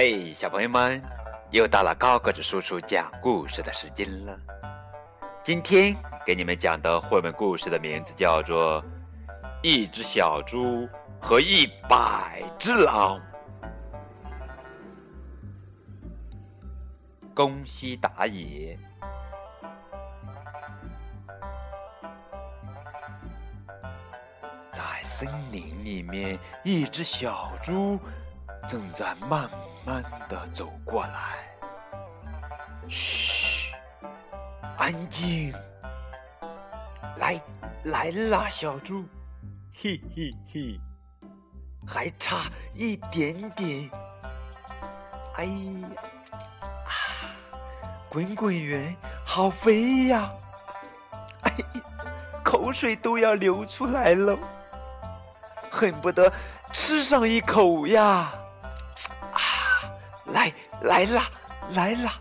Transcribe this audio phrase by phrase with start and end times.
[0.00, 1.02] 嘿，小朋友们，
[1.50, 4.38] 又到了高个子叔叔讲故事的时间了。
[5.42, 5.92] 今天
[6.24, 8.80] 给你们讲的绘本故事的名字叫做
[9.60, 10.88] 《一只小猪
[11.20, 13.20] 和一百只狼》。
[17.34, 18.78] 宫西达也。
[24.72, 27.98] 在森林里面，一只小猪
[28.68, 29.50] 正在慢
[29.88, 31.38] 慢的走过来。
[32.90, 33.72] 嘘，
[34.76, 35.54] 安静！
[37.16, 37.40] 来，
[37.84, 39.06] 来啦，小猪！
[39.74, 40.78] 嘿嘿嘿，
[41.88, 43.90] 还差一点点。
[45.36, 45.88] 哎呀，
[46.84, 46.92] 啊，
[48.10, 48.94] 滚滚圆，
[49.24, 50.30] 好肥呀！
[51.44, 51.50] 哎，
[52.44, 54.36] 口水都要流出来了。
[55.70, 56.30] 恨不得
[56.74, 58.30] 吃上一口呀！
[60.28, 61.30] 来来啦，
[61.72, 62.12] 来啦，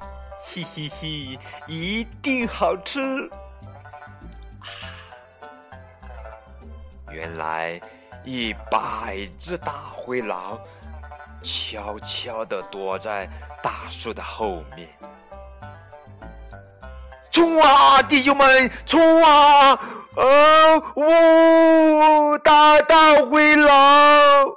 [0.44, 3.30] 嘿嘿嘿，一定好吃！
[4.62, 4.66] 啊，
[7.12, 7.80] 原来
[8.24, 10.58] 一百只大灰狼
[11.44, 13.28] 悄悄地躲在
[13.62, 14.88] 大树的后面。
[17.32, 19.80] 冲啊，弟兄们，冲啊！
[20.16, 20.84] 哦！
[20.96, 22.38] 呜！
[22.40, 24.57] 大大灰狼！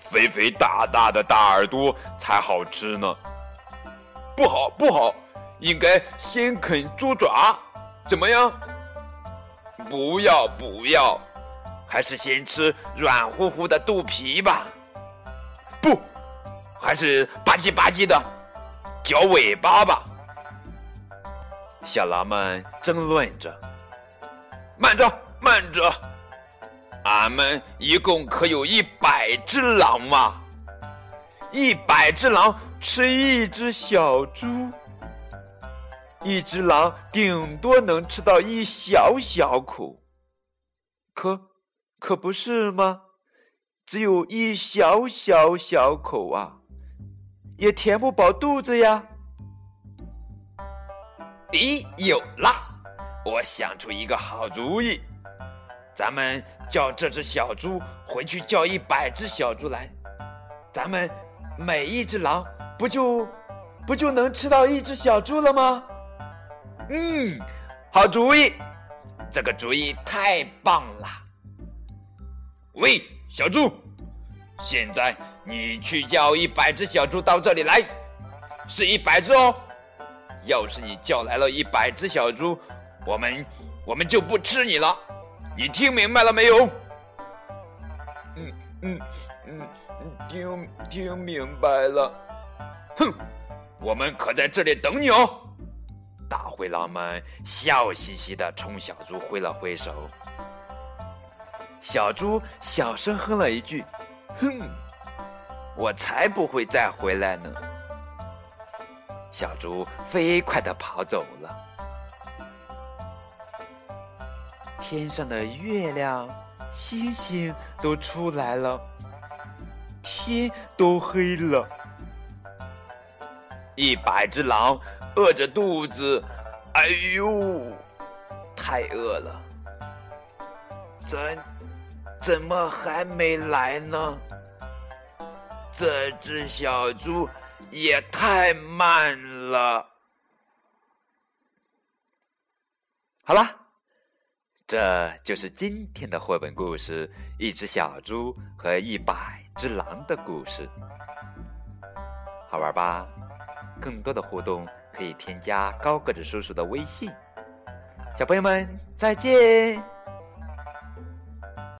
[0.00, 3.14] 肥肥大大的大耳朵才好吃呢。
[4.36, 5.14] 不好不好，
[5.58, 7.58] 应该先啃猪爪，
[8.06, 8.52] 怎么样？
[9.88, 11.20] 不要不要，
[11.88, 14.66] 还是先吃软乎乎的肚皮吧。
[15.80, 16.00] 不，
[16.80, 18.20] 还是吧唧吧唧的
[19.04, 20.02] 嚼尾巴吧。
[21.84, 23.54] 小狼们争论着，
[24.78, 25.10] 慢着
[25.40, 25.92] 慢着。
[27.10, 30.40] 俺们一共可有一百只狼嘛？
[31.50, 34.46] 一百只狼吃一只小猪，
[36.22, 40.00] 一只狼顶多能吃到一小小口，
[41.12, 41.48] 可
[41.98, 43.00] 可不是吗？
[43.84, 46.58] 只有一小小小口啊，
[47.58, 49.04] 也填不饱肚子呀。
[51.50, 52.68] 咦，有啦！
[53.26, 55.00] 我想出一个好主意。
[56.00, 59.86] 咱们叫这只小猪回去叫一百只小猪来，
[60.72, 61.10] 咱们
[61.58, 62.42] 每一只狼
[62.78, 63.28] 不就
[63.86, 65.84] 不就能吃到一只小猪了吗？
[66.88, 67.38] 嗯，
[67.92, 68.54] 好主意，
[69.30, 71.06] 这个主意太棒了。
[72.76, 73.70] 喂，小猪，
[74.58, 77.78] 现在你去叫一百只小猪到这里来，
[78.66, 79.54] 是一百只哦。
[80.46, 82.58] 要是你叫来了一百只小猪，
[83.04, 83.44] 我们
[83.84, 84.96] 我们就不吃你了。
[85.56, 86.68] 你听明白了没有？
[88.36, 88.52] 嗯
[88.82, 88.98] 嗯
[89.46, 89.68] 嗯，
[90.28, 92.12] 听听明白了。
[92.96, 93.12] 哼，
[93.80, 95.38] 我们可在这里等你哦。
[96.28, 100.08] 大灰狼们笑嘻嘻的冲小猪挥了挥手。
[101.80, 103.84] 小猪小声哼了一句
[104.40, 104.60] ：“哼，
[105.76, 107.52] 我才不会再回来呢。”
[109.30, 111.66] 小猪飞快的跑走了。
[114.80, 116.28] 天上的月亮、
[116.72, 118.80] 星星都出来了，
[120.02, 121.68] 天都黑了。
[123.76, 124.78] 一百只狼
[125.16, 126.20] 饿着肚子，
[126.74, 127.62] 哎呦，
[128.56, 129.42] 太饿了！
[131.06, 131.38] 怎
[132.20, 134.18] 怎么还没来呢？
[135.72, 137.28] 这只小猪
[137.70, 139.86] 也太慢了。
[143.22, 143.59] 好了。
[144.70, 147.04] 这就是今天的绘本故事
[147.40, 150.68] 《一只小猪和一百只狼》的故事，
[152.48, 153.04] 好玩吧？
[153.80, 157.10] 更多的互动可以添加高个子叔叔的微信，
[158.16, 158.64] 小朋友们
[158.96, 159.82] 再见。